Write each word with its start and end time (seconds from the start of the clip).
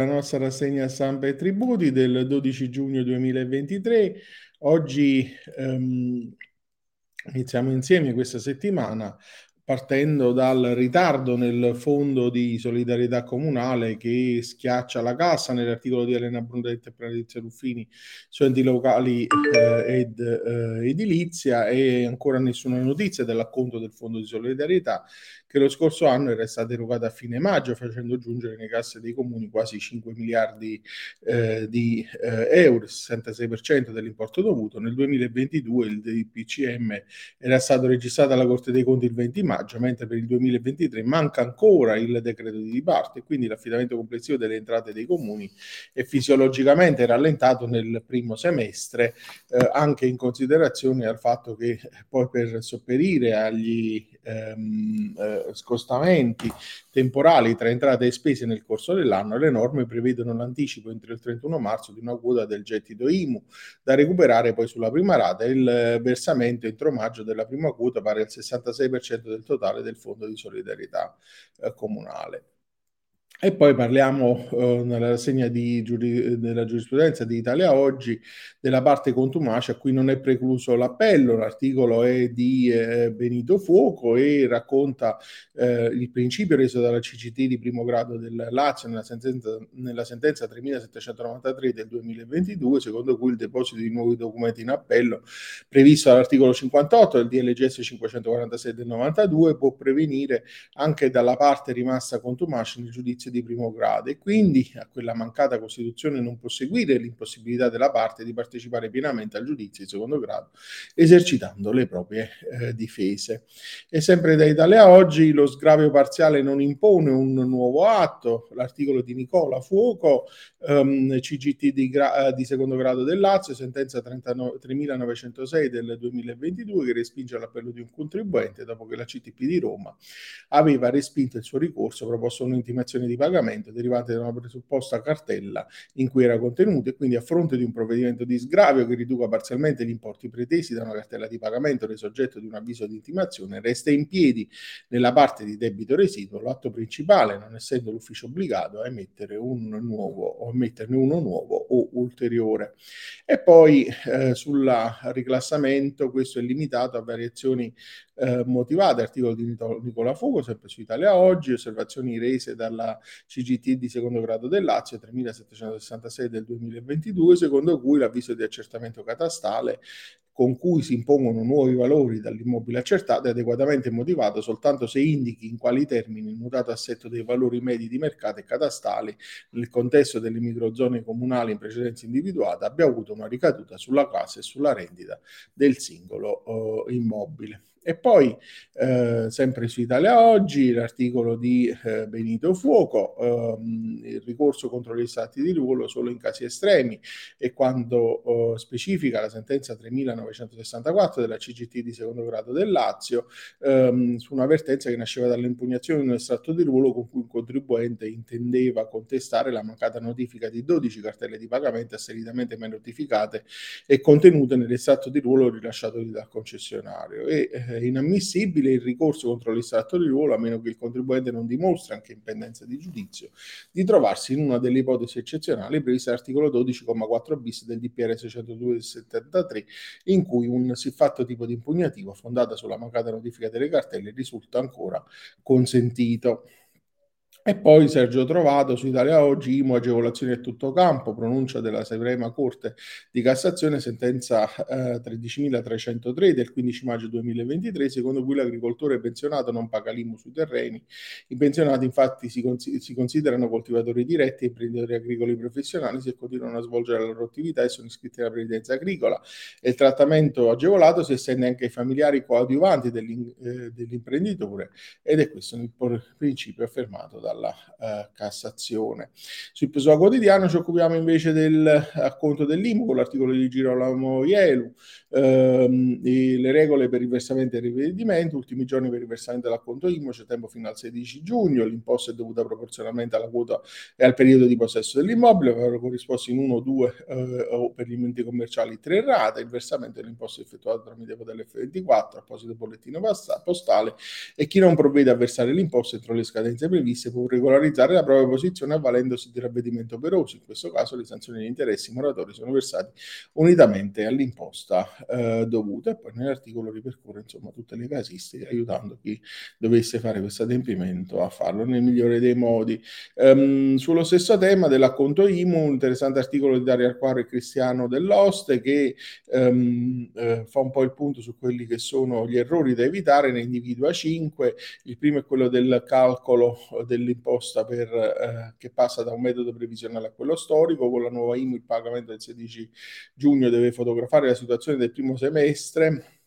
la 0.00 0.06
nostra 0.06 0.38
rassegna 0.38 0.88
stampa 0.88 1.26
e 1.26 1.34
tributi 1.34 1.92
del 1.92 2.26
12 2.26 2.70
giugno 2.70 3.02
2023. 3.02 4.14
Oggi 4.60 5.30
ehm, 5.56 6.34
iniziamo 7.34 7.70
insieme 7.70 8.14
questa 8.14 8.38
settimana 8.38 9.14
partendo 9.70 10.32
dal 10.32 10.72
ritardo 10.74 11.36
nel 11.36 11.76
fondo 11.76 12.28
di 12.28 12.58
solidarietà 12.58 13.22
comunale 13.22 13.96
che 13.96 14.40
schiaccia 14.42 15.00
la 15.00 15.14
cassa 15.14 15.52
nell'articolo 15.52 16.04
di 16.04 16.12
Elena 16.12 16.40
Brundetti 16.40 16.88
e 16.88 16.92
Patrizia 16.92 17.40
Ruffini 17.40 17.86
su 18.28 18.42
enti 18.42 18.64
locali 18.64 19.28
eh, 19.28 20.00
ed 20.00 20.18
eh, 20.18 20.88
edilizia 20.88 21.68
e 21.68 22.04
ancora 22.04 22.40
nessuna 22.40 22.82
notizia 22.82 23.22
dell'acconto 23.22 23.78
del 23.78 23.92
fondo 23.92 24.18
di 24.18 24.24
solidarietà 24.26 25.04
che 25.50 25.58
lo 25.58 25.68
scorso 25.68 26.06
anno 26.06 26.30
era 26.30 26.46
stato 26.46 26.72
erogato 26.72 27.06
a 27.06 27.10
fine 27.10 27.40
maggio 27.40 27.74
facendo 27.74 28.16
giungere 28.18 28.54
nelle 28.54 28.68
casse 28.68 29.00
dei 29.00 29.12
comuni 29.12 29.50
quasi 29.50 29.80
5 29.80 30.12
miliardi 30.14 30.80
eh, 31.24 31.68
di 31.68 32.06
eh, 32.22 32.46
euro, 32.52 32.84
il 32.84 32.90
66% 32.90 33.90
dell'importo 33.90 34.42
dovuto. 34.42 34.78
Nel 34.78 34.94
2022 34.94 35.86
il 35.88 36.00
DPCM 36.00 37.02
era 37.36 37.58
stato 37.58 37.88
registrato 37.88 38.32
alla 38.32 38.46
Corte 38.46 38.70
dei 38.70 38.84
Conti 38.84 39.06
il 39.06 39.12
20 39.12 39.42
maggio 39.42 39.59
maggio, 39.60 39.78
mentre 39.78 40.06
per 40.06 40.16
il 40.16 40.26
2023 40.26 41.02
manca 41.02 41.42
ancora 41.42 41.96
il 41.96 42.20
decreto 42.22 42.56
di 42.56 42.70
diparto 42.70 43.18
e 43.18 43.22
quindi 43.22 43.46
l'affidamento 43.46 43.96
complessivo 43.96 44.38
delle 44.38 44.56
entrate 44.56 44.92
dei 44.92 45.06
comuni 45.06 45.50
è 45.92 46.02
fisiologicamente 46.04 47.04
rallentato 47.06 47.66
nel 47.66 48.02
primo 48.06 48.36
semestre, 48.36 49.14
eh, 49.50 49.70
anche 49.72 50.06
in 50.06 50.16
considerazione 50.16 51.06
al 51.06 51.18
fatto 51.18 51.54
che 51.54 51.78
poi 52.08 52.28
per 52.30 52.62
sopperire 52.62 53.34
agli 53.34 54.06
ehm, 54.22 55.14
eh, 55.18 55.44
scostamenti 55.52 56.50
temporali 56.90 57.54
tra 57.54 57.68
entrate 57.68 58.06
e 58.06 58.10
spese 58.10 58.46
nel 58.46 58.62
corso 58.62 58.94
dell'anno, 58.94 59.36
le 59.36 59.50
norme 59.50 59.86
prevedono 59.86 60.34
l'anticipo 60.34 60.90
entro 60.90 61.12
il 61.12 61.20
31 61.20 61.58
marzo 61.58 61.92
di 61.92 62.00
una 62.00 62.16
quota 62.16 62.46
del 62.46 62.62
gettito 62.62 63.08
IMU 63.08 63.42
da 63.82 63.94
recuperare 63.94 64.54
poi 64.54 64.66
sulla 64.66 64.90
prima 64.90 65.16
rata 65.16 65.44
e 65.44 65.50
il 65.50 66.00
versamento 66.02 66.66
entro 66.66 66.90
maggio 66.90 67.22
della 67.22 67.46
prima 67.46 67.72
quota 67.72 68.00
pari 68.00 68.20
al 68.20 68.28
66% 68.28 69.28
del 69.28 69.44
totale 69.50 69.82
del 69.82 69.96
fondo 69.96 70.26
di 70.26 70.36
solidarietà 70.36 71.16
eh, 71.60 71.74
comunale. 71.74 72.49
E 73.42 73.54
poi 73.54 73.74
parliamo 73.74 74.48
eh, 74.50 74.82
nella 74.84 75.08
rassegna 75.08 75.50
giuri- 75.50 76.38
della 76.38 76.66
giurisprudenza 76.66 77.24
di 77.24 77.38
Italia 77.38 77.72
Oggi 77.74 78.20
della 78.60 78.82
parte 78.82 79.14
contumace 79.14 79.72
a 79.72 79.76
cui 79.76 79.92
non 79.94 80.10
è 80.10 80.18
precluso 80.18 80.76
l'appello. 80.76 81.38
L'articolo 81.38 82.04
è 82.04 82.28
di 82.28 82.68
eh, 82.68 83.10
Benito 83.12 83.56
Fuoco 83.56 84.16
e 84.16 84.46
racconta 84.46 85.16
eh, 85.54 85.86
il 85.86 86.10
principio 86.10 86.54
reso 86.54 86.82
dalla 86.82 86.98
CCT 86.98 87.46
di 87.46 87.58
primo 87.58 87.82
grado 87.84 88.18
del 88.18 88.48
Lazio 88.50 88.90
nella 88.90 89.02
sentenza, 89.02 89.58
nella 89.70 90.04
sentenza 90.04 90.46
3793 90.46 91.72
del 91.72 91.88
2022, 91.88 92.80
secondo 92.80 93.16
cui 93.16 93.30
il 93.30 93.36
deposito 93.38 93.80
di 93.80 93.88
nuovi 93.88 94.16
documenti 94.16 94.60
in 94.60 94.68
appello 94.68 95.22
previsto 95.66 96.10
dall'articolo 96.10 96.52
58 96.52 97.22
del 97.22 97.28
DLGS 97.28 97.80
546 97.82 98.74
del 98.74 98.86
92 98.86 99.56
può 99.56 99.72
prevenire 99.72 100.44
anche 100.74 101.08
dalla 101.08 101.36
parte 101.36 101.72
rimasta 101.72 102.20
contumace 102.20 102.82
nel 102.82 102.90
giudizio 102.90 103.28
di 103.30 103.42
primo 103.42 103.72
grado 103.72 104.10
e 104.10 104.18
quindi 104.18 104.70
a 104.76 104.86
quella 104.86 105.14
mancata 105.14 105.58
Costituzione 105.58 106.20
non 106.20 106.38
può 106.38 106.48
seguire 106.48 106.96
l'impossibilità 106.96 107.68
della 107.68 107.90
parte 107.90 108.24
di 108.24 108.32
partecipare 108.32 108.90
pienamente 108.90 109.36
al 109.36 109.44
giudizio 109.44 109.84
di 109.84 109.90
secondo 109.90 110.18
grado 110.18 110.50
esercitando 110.94 111.72
le 111.72 111.86
proprie 111.86 112.30
eh, 112.50 112.74
difese. 112.74 113.44
E 113.88 114.00
sempre 114.00 114.36
da 114.36 114.44
Italia 114.44 114.88
Oggi 114.88 115.32
lo 115.32 115.46
sgravio 115.46 115.90
parziale 115.90 116.42
non 116.42 116.60
impone 116.60 117.10
un 117.10 117.34
nuovo 117.34 117.86
atto, 117.86 118.48
l'articolo 118.52 119.02
di 119.02 119.14
Nicola 119.14 119.60
Fuoco, 119.60 120.26
ehm, 120.66 121.18
CGT 121.20 121.72
di, 121.72 121.88
gra- 121.88 122.28
eh, 122.28 122.32
di, 122.34 122.44
secondo 122.44 122.76
grado 122.76 123.04
del 123.04 123.18
Lazio, 123.18 123.54
sentenza 123.54 124.00
39, 124.00 124.58
3906 124.58 125.68
del 125.68 125.96
2022 125.98 126.86
che 126.86 126.92
respinge 126.92 127.38
l'appello 127.38 127.70
di 127.70 127.80
un 127.80 127.90
contribuente 127.90 128.64
dopo 128.64 128.86
che 128.86 128.96
la 128.96 129.04
CTP 129.04 129.38
di 129.38 129.58
Roma 129.58 129.94
aveva 130.48 130.90
respinto 130.90 131.36
il 131.36 131.44
suo 131.44 131.58
ricorso 131.58 132.06
proposto 132.06 132.44
un'intimazione 132.44 133.06
di 133.06 133.16
pagamento 133.20 133.70
derivante 133.70 134.14
da 134.14 134.20
una 134.20 134.32
presupposta 134.32 135.02
cartella 135.02 135.66
in 135.94 136.08
cui 136.08 136.24
era 136.24 136.38
contenuto 136.38 136.88
e 136.88 136.94
quindi 136.94 137.16
a 137.16 137.20
fronte 137.20 137.58
di 137.58 137.64
un 137.64 137.70
provvedimento 137.70 138.24
di 138.24 138.38
sgravio 138.38 138.86
che 138.86 138.94
riduca 138.94 139.28
parzialmente 139.28 139.84
gli 139.84 139.90
importi 139.90 140.30
pretesi 140.30 140.72
da 140.72 140.84
una 140.84 140.94
cartella 140.94 141.28
di 141.28 141.38
pagamento 141.38 141.86
reso 141.86 142.06
oggetto 142.06 142.40
di 142.40 142.46
un 142.46 142.54
avviso 142.54 142.86
di 142.86 142.94
intimazione, 142.94 143.60
resta 143.60 143.90
in 143.90 144.06
piedi 144.06 144.48
nella 144.88 145.12
parte 145.12 145.44
di 145.44 145.58
debito 145.58 145.96
residuo 145.96 146.40
l'atto 146.40 146.70
principale, 146.70 147.36
non 147.36 147.54
essendo 147.54 147.90
l'ufficio 147.90 148.24
obbligato 148.26 148.80
a 148.80 148.86
emettere 148.86 149.36
un 149.36 149.68
nuovo 149.68 150.24
o 150.24 150.50
emetterne 150.50 150.96
uno 150.96 151.20
nuovo 151.20 151.56
o 151.56 151.88
ulteriore. 151.92 152.74
E 153.26 153.38
poi 153.38 153.86
eh, 154.06 154.34
sul 154.34 154.66
riclassamento 155.12 156.10
questo 156.10 156.38
è 156.38 156.42
limitato 156.42 156.96
a 156.96 157.02
variazioni 157.02 157.72
eh, 158.20 158.42
motivate, 158.44 159.02
articolo 159.02 159.34
di 159.34 159.56
Nicola 159.82 160.14
Fugo, 160.14 160.42
sempre 160.42 160.68
su 160.68 160.80
Italia 160.80 161.16
Oggi, 161.16 161.52
osservazioni 161.52 162.18
rese 162.18 162.54
dalla 162.54 162.98
CGT 163.26 163.72
di 163.72 163.88
secondo 163.88 164.20
grado 164.20 164.48
del 164.48 164.64
Lazio 164.64 164.98
3766 164.98 166.28
del 166.28 166.44
2022, 166.44 167.36
secondo 167.36 167.80
cui 167.80 167.98
l'avviso 167.98 168.34
di 168.34 168.42
accertamento 168.42 169.02
catastale 169.02 169.80
con 170.40 170.56
cui 170.56 170.80
si 170.80 170.94
impongono 170.94 171.42
nuovi 171.42 171.74
valori 171.74 172.18
dall'immobile 172.18 172.78
accertato 172.78 173.26
è 173.26 173.30
adeguatamente 173.32 173.90
motivato 173.90 174.40
soltanto 174.40 174.86
se 174.86 174.98
indichi 174.98 175.46
in 175.46 175.58
quali 175.58 175.84
termini 175.84 176.30
il 176.30 176.38
mutato 176.38 176.70
assetto 176.70 177.10
dei 177.10 177.22
valori 177.22 177.60
medi 177.60 177.88
di 177.88 177.98
mercato 177.98 178.40
e 178.40 178.44
catastali 178.44 179.14
nel 179.50 179.68
contesto 179.68 180.18
delle 180.18 180.40
microzone 180.40 181.04
comunali 181.04 181.52
in 181.52 181.58
precedenza 181.58 182.06
individuate 182.06 182.64
abbia 182.64 182.86
avuto 182.86 183.12
una 183.12 183.26
ricaduta 183.26 183.76
sulla 183.76 184.08
classe 184.08 184.38
e 184.38 184.42
sulla 184.42 184.72
rendita 184.72 185.20
del 185.52 185.76
singolo 185.76 186.42
uh, 186.46 186.90
immobile. 186.90 187.64
E 187.82 187.96
poi, 187.96 188.36
eh, 188.74 189.30
sempre 189.30 189.66
su 189.66 189.80
Italia 189.80 190.20
Oggi, 190.20 190.70
l'articolo 190.70 191.34
di 191.36 191.74
eh, 191.82 192.06
Benito 192.08 192.52
Fuoco, 192.52 193.16
ehm, 193.16 194.00
il 194.04 194.20
ricorso 194.20 194.68
contro 194.68 194.94
gli 194.94 195.06
stati 195.06 195.40
di 195.40 195.52
ruolo 195.52 195.88
solo 195.88 196.10
in 196.10 196.18
casi 196.18 196.44
estremi 196.44 197.00
e 197.38 197.54
quando 197.54 198.52
eh, 198.54 198.58
specifica 198.58 199.22
la 199.22 199.30
sentenza 199.30 199.76
3964 200.32 201.20
della 201.20 201.36
CGT 201.36 201.78
di 201.80 201.92
secondo 201.92 202.24
grado 202.24 202.52
del 202.52 202.70
Lazio 202.70 203.26
ehm, 203.60 204.16
su 204.16 204.34
un'avvertenza 204.34 204.90
che 204.90 204.96
nasceva 204.96 205.26
dall'impugnazione 205.28 206.02
di 206.02 206.08
un 206.08 206.14
estratto 206.14 206.52
di 206.52 206.62
ruolo 206.62 206.92
con 206.92 207.08
cui 207.08 207.20
un 207.20 207.28
contribuente 207.28 208.06
intendeva 208.06 208.88
contestare 208.88 209.50
la 209.50 209.62
mancata 209.62 210.00
notifica 210.00 210.48
di 210.48 210.64
12 210.64 211.00
cartelle 211.00 211.38
di 211.38 211.46
pagamento 211.46 211.94
asseritamente 211.94 212.56
mai 212.56 212.70
notificate 212.70 213.44
e 213.86 214.00
contenute 214.00 214.56
nell'estratto 214.56 215.10
di 215.10 215.20
ruolo 215.20 215.50
rilasciato 215.50 216.02
dal 216.02 216.28
concessionario. 216.28 217.26
E, 217.26 217.50
eh, 217.52 217.86
inammissibile 217.86 218.72
il 218.72 218.80
ricorso 218.80 219.28
contro 219.28 219.52
l'estratto 219.52 219.98
di 219.98 220.06
ruolo 220.06 220.34
a 220.34 220.38
meno 220.38 220.60
che 220.60 220.68
il 220.68 220.76
contribuente 220.76 221.30
non 221.30 221.46
dimostri, 221.46 221.94
anche 221.94 222.12
in 222.12 222.22
pendenza 222.22 222.64
di 222.64 222.78
giudizio, 222.78 223.30
di 223.70 223.84
trovarsi 223.84 224.32
in 224.32 224.40
una 224.40 224.58
delle 224.58 224.78
ipotesi 224.78 225.18
eccezionali 225.18 225.82
previste 225.82 226.10
all'articolo 226.10 226.50
12,4 226.50 227.40
bis 227.40 227.64
del 227.64 227.78
DPR 227.78 228.16
602 228.16 228.72
del 228.72 228.82
73, 228.82 229.64
in 230.04 230.19
cui 230.24 230.46
un 230.46 230.74
siffatto 230.74 231.24
tipo 231.24 231.46
di 231.46 231.54
impugnativa 231.54 232.12
fondata 232.14 232.56
sulla 232.56 232.76
mancata 232.76 233.10
notifica 233.10 233.48
delle 233.48 233.68
cartelle 233.68 234.12
risulta 234.14 234.58
ancora 234.58 235.02
consentito. 235.42 236.44
E 237.42 237.56
poi 237.56 237.88
Sergio 237.88 238.26
Trovato 238.26 238.76
su 238.76 238.86
Italia 238.86 239.24
Oggi, 239.24 239.56
IMO 239.56 239.76
agevolazioni 239.76 240.32
a 240.32 240.36
tutto 240.36 240.72
campo, 240.72 241.14
pronuncia 241.14 241.60
della 241.60 241.84
Suprema 241.84 242.30
Corte 242.32 242.74
di 243.10 243.22
Cassazione, 243.22 243.80
sentenza 243.80 244.46
eh, 244.66 245.00
13.303 245.00 246.32
del 246.32 246.52
15 246.52 246.84
maggio 246.84 247.08
2023, 247.08 247.88
secondo 247.88 248.22
cui 248.24 248.34
l'agricoltore 248.34 249.00
pensionato 249.00 249.52
non 249.52 249.70
paga 249.70 249.90
l'IMU 249.90 250.18
sui 250.18 250.32
terreni. 250.32 250.84
I 251.28 251.36
pensionati 251.36 251.86
infatti 251.86 252.28
si, 252.28 252.42
cons- 252.42 252.76
si 252.76 252.94
considerano 252.94 253.48
coltivatori 253.48 254.04
diretti 254.04 254.44
e 254.44 254.48
imprenditori 254.48 254.94
agricoli 254.94 255.34
professionali 255.34 255.98
se 256.02 256.16
continuano 256.16 256.58
a 256.58 256.62
svolgere 256.62 256.98
la 256.98 257.06
loro 257.06 257.24
attività 257.24 257.62
e 257.62 257.70
sono 257.70 257.86
iscritti 257.86 258.20
alla 258.20 258.30
previdenza 258.30 258.74
agricola. 258.74 259.18
E 259.62 259.70
il 259.70 259.74
trattamento 259.76 260.50
agevolato 260.50 261.02
si 261.02 261.14
estende 261.14 261.46
anche 261.46 261.64
ai 261.64 261.70
familiari 261.70 262.22
coadiuvanti 262.22 262.90
dell'in- 262.90 263.34
eh, 263.42 263.70
dell'imprenditore 263.72 264.72
ed 265.02 265.20
è 265.20 265.30
questo 265.30 265.56
il 265.56 265.70
principio 266.18 266.64
affermato 266.64 267.18
dalla 267.18 267.29
dalla 267.32 267.54
eh, 267.78 268.10
Cassazione. 268.12 269.10
Sul 269.52 269.70
Pessoa 269.70 269.96
Quotidiano 269.96 270.48
ci 270.48 270.56
occupiamo 270.56 270.94
invece 270.94 271.32
del 271.32 271.66
acconto 271.94 272.44
dell'IMU 272.44 272.86
con 272.86 272.96
l'articolo 272.96 273.32
di 273.32 273.48
Girolamo 273.48 274.24
Ielu, 274.24 274.72
ehm, 275.10 276.00
le 276.02 276.52
regole 276.52 276.88
per 276.88 277.02
il 277.02 277.08
versamento 277.08 277.56
e 277.56 277.58
il 277.60 277.64
rivedimento, 277.64 278.36
ultimi 278.36 278.64
giorni 278.64 278.90
per 278.90 279.00
il 279.00 279.06
versamento 279.06 279.48
dell'acconto 279.48 279.88
IMU, 279.88 280.10
c'è 280.10 280.24
tempo 280.24 280.48
fino 280.48 280.68
al 280.68 280.76
16 280.76 281.22
giugno, 281.22 281.64
l'imposta 281.64 282.10
è 282.10 282.14
dovuta 282.14 282.44
proporzionalmente 282.44 283.16
alla 283.16 283.28
quota 283.28 283.60
e 283.96 284.04
al 284.04 284.14
periodo 284.14 284.46
di 284.46 284.56
possesso 284.56 285.00
dell'immobile, 285.00 285.52
avranno 285.52 285.78
corrisposto 285.78 286.30
in 286.30 286.38
uno, 286.38 286.60
due 286.60 286.94
eh, 287.08 287.48
o 287.50 287.70
per 287.72 287.86
gli 287.86 287.92
enti 287.92 288.22
commerciali 288.22 288.78
tre 288.80 289.04
rate, 289.04 289.40
il 289.40 289.48
versamento 289.48 290.00
dell'imposta 290.00 290.40
è 290.40 290.44
effettuato 290.44 290.82
tramite 290.82 291.16
modello 291.16 291.42
F24, 291.42 292.18
apposito 292.18 292.54
bollettino 292.54 293.00
postale 293.44 293.94
e 294.36 294.46
chi 294.46 294.58
non 294.58 294.74
provvede 294.74 295.10
a 295.10 295.14
versare 295.14 295.52
l'imposta 295.52 295.96
entro 295.96 296.14
le 296.14 296.22
scadenze 296.22 296.68
previste 296.68 297.10
può 297.10 297.19
può 297.20 297.26
regolarizzare 297.28 297.94
la 297.94 298.02
propria 298.02 298.26
posizione 298.26 298.74
avvalendosi 298.74 299.30
di 299.30 299.40
ravvedimento 299.40 299.96
operoso. 299.96 300.36
In 300.36 300.44
questo 300.44 300.70
caso 300.70 300.96
le 300.96 301.04
sanzioni 301.04 301.40
di 301.40 301.46
interessi 301.46 301.92
moratori 301.92 302.32
sono 302.32 302.52
versati 302.52 302.92
unitamente 303.34 304.04
all'imposta 304.04 304.86
eh, 305.08 305.44
dovuta 305.46 305.90
e 305.90 305.96
poi 305.96 306.12
nell'articolo 306.14 306.70
ripercorre 306.70 307.20
insomma 307.20 307.50
tutte 307.50 307.76
le 307.76 307.88
casistiche 307.88 308.48
aiutando 308.48 308.98
chi 309.00 309.20
dovesse 309.58 309.98
fare 309.98 310.20
questo 310.20 310.44
adempimento 310.44 311.22
a 311.22 311.28
farlo 311.28 311.64
nel 311.64 311.82
migliore 311.82 312.20
dei 312.20 312.34
modi. 312.34 312.80
Um, 313.14 313.76
sullo 313.76 314.04
stesso 314.04 314.38
tema 314.38 314.68
dell'acconto 314.68 315.26
IMU, 315.26 315.66
un 315.66 315.72
interessante 315.72 316.18
articolo 316.18 316.58
di 316.58 316.64
Dario 316.64 316.88
Arquaro 316.88 317.20
e 317.20 317.26
Cristiano 317.26 317.88
Dell'Oste 317.88 318.60
che 318.60 318.96
um, 319.32 320.10
eh, 320.14 320.44
fa 320.46 320.60
un 320.60 320.70
po' 320.70 320.82
il 320.82 320.92
punto 320.92 321.20
su 321.20 321.36
quelli 321.38 321.66
che 321.66 321.78
sono 321.78 322.26
gli 322.26 322.38
errori 322.38 322.74
da 322.74 322.84
evitare, 322.84 323.32
ne 323.32 323.40
individua 323.40 323.92
cinque. 323.92 324.56
Il 324.84 324.98
primo 324.98 325.18
è 325.18 325.24
quello 325.24 325.48
del 325.48 325.82
calcolo 325.86 326.58
dell'imposta 327.10 327.64
per, 327.64 327.92
eh, 327.92 328.54
che 328.56 328.70
passa 328.70 329.02
da 329.02 329.12
un 329.12 329.20
metodo 329.20 329.52
previsionale 329.52 330.08
a 330.08 330.12
quello 330.12 330.36
storico. 330.36 330.90
Con 330.90 331.02
la 331.02 331.10
nuova 331.10 331.36
IMU 331.36 331.56
il 331.56 331.62
pagamento 331.62 332.10
del 332.10 332.20
16 332.20 332.70
giugno 333.14 333.48
deve 333.48 333.72
fotografare 333.72 334.28
la 334.28 334.34
situazione 334.34 334.78
del 334.78 334.92
primo 334.92 335.16
semestre 335.16 336.19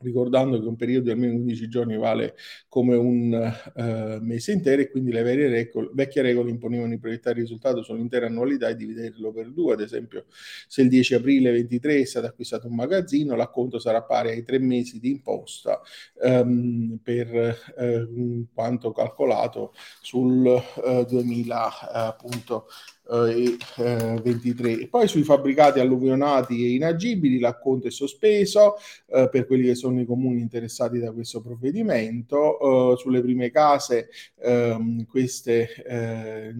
ricordando 0.00 0.60
che 0.60 0.66
un 0.66 0.76
periodo 0.76 1.04
di 1.04 1.10
almeno 1.10 1.34
15 1.34 1.68
giorni 1.68 1.96
vale 1.96 2.36
come 2.68 2.96
un 2.96 3.32
uh, 3.74 4.24
mese 4.24 4.52
intero 4.52 4.82
e 4.82 4.90
quindi 4.90 5.12
le 5.12 5.22
regole, 5.22 5.90
vecchie 5.92 6.22
regole 6.22 6.50
imponevano 6.50 6.90
di 6.90 6.98
proiettare 6.98 7.36
il 7.36 7.42
risultato 7.42 7.82
sull'intera 7.82 8.26
annualità 8.26 8.68
e 8.68 8.76
dividerlo 8.76 9.32
per 9.32 9.50
due, 9.50 9.74
ad 9.74 9.80
esempio 9.80 10.26
se 10.66 10.82
il 10.82 10.88
10 10.88 11.14
aprile 11.14 11.50
23 11.52 12.00
è 12.00 12.04
stato 12.04 12.26
acquistato 12.26 12.66
un 12.66 12.74
magazzino, 12.74 13.36
l'acconto 13.36 13.78
sarà 13.78 14.02
pari 14.02 14.30
ai 14.30 14.42
tre 14.42 14.58
mesi 14.58 14.98
di 14.98 15.10
imposta 15.10 15.80
um, 16.22 16.98
per 17.02 17.58
uh, 17.76 18.46
quanto 18.52 18.92
calcolato 18.92 19.72
sul 20.00 20.44
uh, 20.46 21.04
2000 21.04 21.90
appunto 21.90 22.66
eh, 23.08 24.20
23. 24.22 24.80
E 24.80 24.88
poi 24.88 25.08
sui 25.08 25.22
fabbricati 25.22 25.80
alluvionati 25.80 26.64
e 26.64 26.74
inagibili 26.74 27.38
l'acconto 27.38 27.86
è 27.86 27.90
sospeso 27.90 28.76
eh, 29.06 29.28
per 29.30 29.46
quelli 29.46 29.66
che 29.66 29.74
sono 29.74 30.00
i 30.00 30.04
comuni 30.04 30.40
interessati 30.40 30.98
da 30.98 31.12
questo 31.12 31.40
provvedimento. 31.40 32.92
Eh, 32.92 32.96
sulle 32.98 33.20
prime 33.20 33.50
case, 33.50 34.08
ehm, 34.40 35.06
queste 35.06 35.68
eh, 35.84 36.54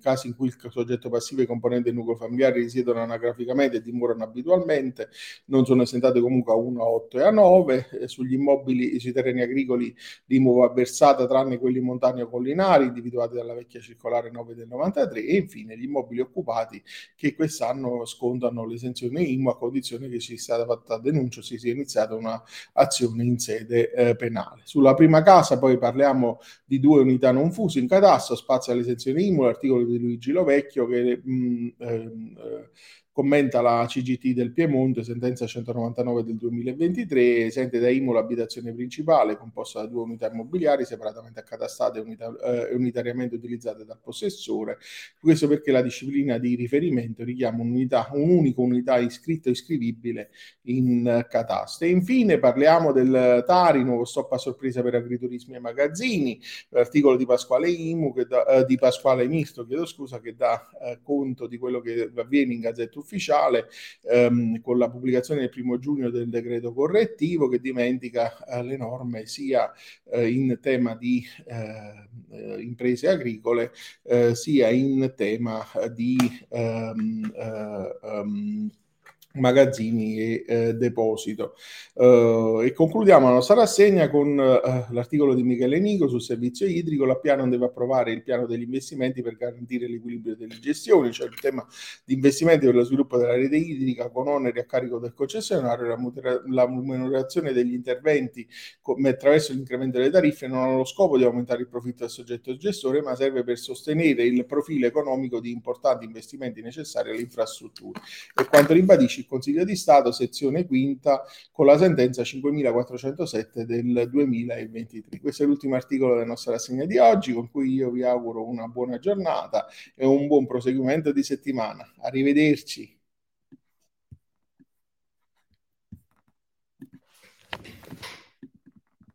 casi 0.00 0.28
in 0.28 0.36
cui 0.36 0.48
il 0.48 0.56
soggetto 0.70 1.10
passivo 1.10 1.40
e 1.40 1.44
i 1.44 1.46
componenti 1.46 1.84
del 1.84 1.94
nucleo 1.94 2.16
familiare 2.16 2.60
risiedono 2.60 3.00
anagraficamente 3.00 3.78
e 3.78 3.82
dimorano 3.82 4.24
abitualmente, 4.24 5.08
non 5.46 5.64
sono 5.66 5.82
esentate 5.82 6.20
comunque 6.20 6.52
a 6.52 6.56
1, 6.56 6.82
a 6.82 6.86
8 6.86 7.18
e 7.18 7.22
a 7.22 7.30
9. 7.30 7.88
Eh, 8.00 8.08
sugli 8.08 8.34
immobili, 8.34 8.98
sui 8.98 9.12
terreni 9.12 9.42
agricoli, 9.42 9.94
l'IMU 10.26 10.58
va 10.60 10.68
versata 10.72 11.26
tranne 11.26 11.58
quelli 11.58 11.80
montani 11.80 12.22
o 12.22 12.28
collinari, 12.28 12.86
individuati 12.86 13.34
dalla 13.34 13.54
vecchia 13.54 13.80
circolare 13.80 14.30
9 14.30 14.54
del 14.54 14.68
93 14.68 15.24
e 15.24 15.36
infine 15.36 15.76
gli 15.76 15.88
immobili 15.90 16.20
occupati 16.20 16.82
che 17.16 17.34
quest'anno 17.34 18.04
scontano 18.06 18.64
l'esenzione 18.64 19.22
IMU 19.22 19.50
a 19.50 19.58
condizione 19.58 20.08
che 20.08 20.20
ci 20.20 20.38
sia 20.38 20.64
fatta 20.64 20.98
denuncia, 20.98 21.42
si 21.42 21.58
sia 21.58 21.72
iniziata 21.72 22.14
un'azione 22.14 23.24
in 23.24 23.38
sede 23.38 23.92
eh, 23.92 24.16
penale. 24.16 24.62
Sulla 24.64 24.94
prima 24.94 25.22
casa 25.22 25.58
poi 25.58 25.76
parliamo 25.76 26.38
di 26.64 26.78
due 26.78 27.00
unità 27.00 27.32
non 27.32 27.52
fuse 27.52 27.80
in 27.80 27.88
catasto, 27.88 28.36
spazio 28.36 28.72
all'esenzione 28.72 29.22
IMU, 29.22 29.42
l'articolo 29.42 29.84
di 29.84 29.98
Luigi 29.98 30.30
Lovecchio 30.30 30.86
che 30.86 31.20
mh, 31.22 31.32
mm, 31.32 31.68
ehm, 31.78 32.36
eh, 32.38 32.70
commenta 33.12 33.60
la 33.60 33.84
CGT 33.86 34.28
del 34.28 34.52
Piemonte, 34.52 35.02
sentenza 35.02 35.46
199 35.46 36.22
del 36.22 36.36
2023, 36.36 37.46
esente 37.46 37.78
da 37.80 37.90
IMU 37.90 38.12
l'abitazione 38.12 38.72
principale 38.72 39.36
composta 39.36 39.80
da 39.80 39.86
due 39.86 40.02
unità 40.02 40.30
immobiliari 40.30 40.84
separatamente 40.84 41.40
accatastate 41.40 41.98
e 41.98 42.02
unita, 42.02 42.36
eh, 42.42 42.74
unitariamente 42.74 43.34
utilizzate 43.34 43.84
dal 43.84 43.98
possessore. 44.00 44.78
Questo 45.20 45.48
perché 45.48 45.72
la 45.72 45.82
disciplina 45.82 46.38
di 46.38 46.54
riferimento 46.54 47.24
richiama 47.24 47.62
un'unità, 47.62 48.10
un'unica 48.12 48.60
unità 48.60 48.98
iscritta 48.98 49.48
o 49.48 49.52
iscrivibile 49.52 50.30
in 50.62 51.26
catasto. 51.28 51.84
E 51.84 51.88
infine 51.88 52.38
parliamo 52.38 52.92
del 52.92 53.42
Tari, 53.44 53.82
nuovo 53.82 54.04
stop 54.04 54.32
a 54.32 54.38
sorpresa 54.38 54.82
per 54.82 54.94
agriturismi 54.94 55.56
e 55.56 55.58
magazzini, 55.58 56.40
l'articolo 56.68 57.16
di 57.16 57.26
Pasquale 57.26 57.68
IMU, 57.68 58.14
da, 58.28 58.46
eh, 58.46 58.64
di 58.66 58.78
Pasquale 58.78 59.26
Misto, 59.26 59.66
chiedo 59.66 59.84
scusa, 59.84 60.20
che 60.20 60.36
dà 60.36 60.68
eh, 60.80 61.00
conto 61.02 61.46
di 61.48 61.58
quello 61.58 61.80
che 61.80 62.10
avviene 62.14 62.54
in 62.54 62.60
Gazzetta 62.60 62.99
ufficiale 63.00 63.68
ehm, 64.10 64.60
con 64.60 64.78
la 64.78 64.88
pubblicazione 64.88 65.40
del 65.40 65.50
primo 65.50 65.78
giugno 65.78 66.10
del 66.10 66.28
decreto 66.28 66.72
correttivo 66.72 67.48
che 67.48 67.60
dimentica 67.60 68.44
eh, 68.44 68.62
le 68.62 68.76
norme 68.76 69.26
sia 69.26 69.72
eh, 70.10 70.28
in 70.28 70.58
tema 70.60 70.94
di 70.94 71.24
eh, 71.46 72.08
eh 72.30 72.60
imprese 72.60 73.08
agricole 73.08 73.72
eh, 74.04 74.34
sia 74.34 74.68
in 74.70 75.12
tema 75.16 75.66
di 75.92 76.16
ehm, 76.48 77.32
ehm, 78.02 78.70
magazzini 79.34 80.18
e 80.18 80.44
eh, 80.46 80.74
deposito. 80.74 81.54
Uh, 81.92 82.62
e 82.62 82.72
concludiamo 82.72 83.28
la 83.28 83.34
nostra 83.34 83.54
rassegna 83.54 84.08
con 84.08 84.28
uh, 84.36 84.92
l'articolo 84.92 85.34
di 85.34 85.42
Michele 85.42 85.78
Nico 85.78 86.08
sul 86.08 86.22
servizio 86.22 86.66
idrico. 86.66 87.04
La 87.04 87.16
piano 87.16 87.48
deve 87.48 87.66
approvare 87.66 88.12
il 88.12 88.22
piano 88.22 88.46
degli 88.46 88.62
investimenti 88.62 89.22
per 89.22 89.36
garantire 89.36 89.86
l'equilibrio 89.88 90.34
delle 90.34 90.58
gestioni, 90.58 91.12
cioè 91.12 91.28
il 91.28 91.38
tema 91.38 91.64
di 92.04 92.14
investimenti 92.14 92.66
per 92.66 92.74
lo 92.74 92.84
sviluppo 92.84 93.18
della 93.18 93.34
rete 93.34 93.56
idrica 93.56 94.10
con 94.10 94.26
oneri 94.26 94.58
a 94.58 94.64
carico 94.64 94.98
del 94.98 95.14
concessionario, 95.14 95.86
la, 95.86 95.96
mutera- 95.96 96.42
la 96.46 96.64
remunerazione 96.64 97.52
degli 97.52 97.74
interventi 97.74 98.46
come 98.80 99.10
attraverso 99.10 99.52
l'incremento 99.52 99.98
delle 99.98 100.10
tariffe 100.10 100.48
non 100.48 100.62
ha 100.62 100.74
lo 100.74 100.84
scopo 100.84 101.16
di 101.16 101.24
aumentare 101.24 101.60
il 101.60 101.68
profitto 101.68 102.00
del 102.00 102.10
soggetto 102.10 102.56
gestore, 102.56 103.02
ma 103.02 103.14
serve 103.14 103.44
per 103.44 103.58
sostenere 103.58 104.24
il 104.24 104.44
profilo 104.46 104.86
economico 104.86 105.38
di 105.38 105.50
importanti 105.50 106.04
investimenti 106.04 106.62
necessari 106.62 107.10
alle 107.10 107.20
infrastrutture. 107.20 108.00
E 108.34 108.44
quanto 108.46 108.72
ribadisce 108.72 109.19
il 109.20 109.26
Consiglio 109.26 109.64
di 109.64 109.76
Stato, 109.76 110.12
sezione 110.12 110.66
quinta, 110.66 111.22
con 111.52 111.66
la 111.66 111.78
sentenza 111.78 112.24
5407 112.24 113.64
del 113.64 114.08
2023. 114.10 115.20
Questo 115.20 115.42
è 115.42 115.46
l'ultimo 115.46 115.76
articolo 115.76 116.14
della 116.14 116.26
nostra 116.26 116.52
rassegna 116.52 116.84
di 116.84 116.98
oggi, 116.98 117.32
con 117.32 117.50
cui 117.50 117.72
io 117.72 117.90
vi 117.90 118.02
auguro 118.02 118.46
una 118.46 118.66
buona 118.66 118.98
giornata 118.98 119.66
e 119.94 120.04
un 120.06 120.26
buon 120.26 120.46
proseguimento 120.46 121.12
di 121.12 121.22
settimana. 121.22 121.90
Arrivederci. 122.00 122.99